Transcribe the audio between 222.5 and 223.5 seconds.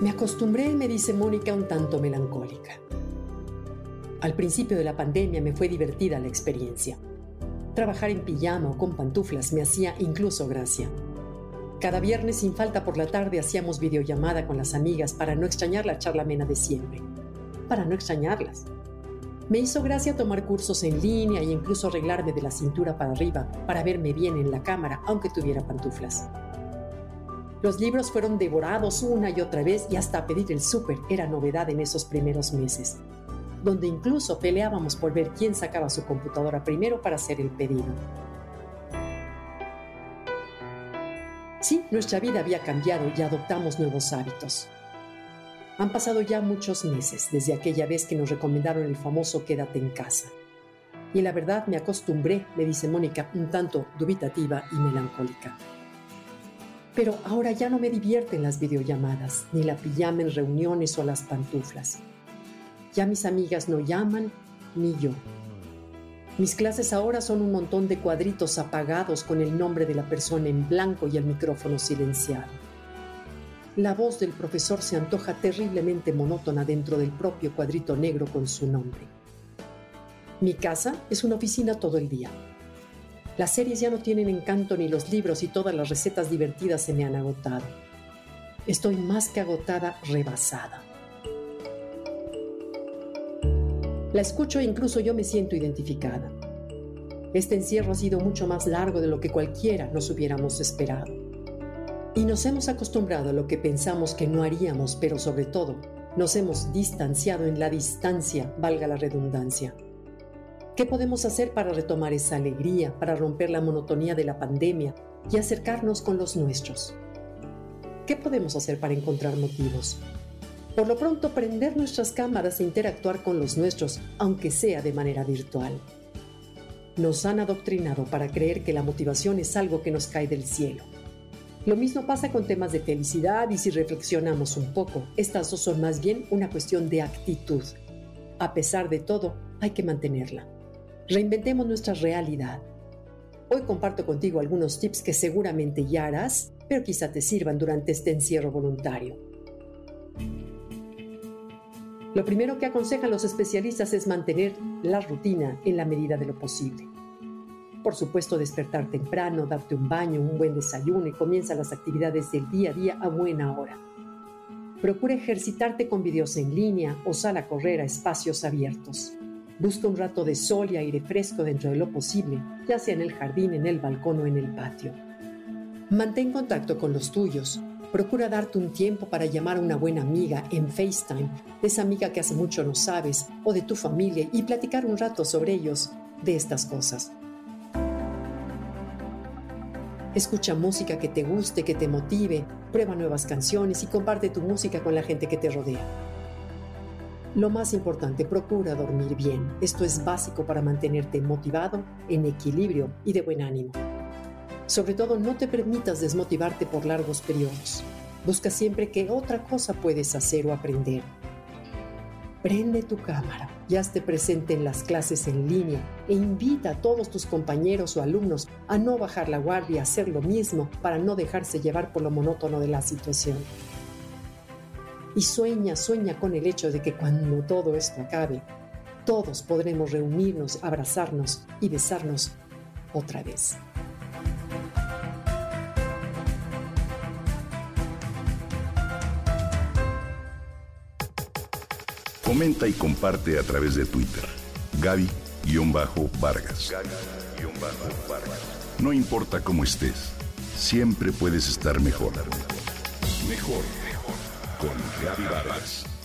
de la situación.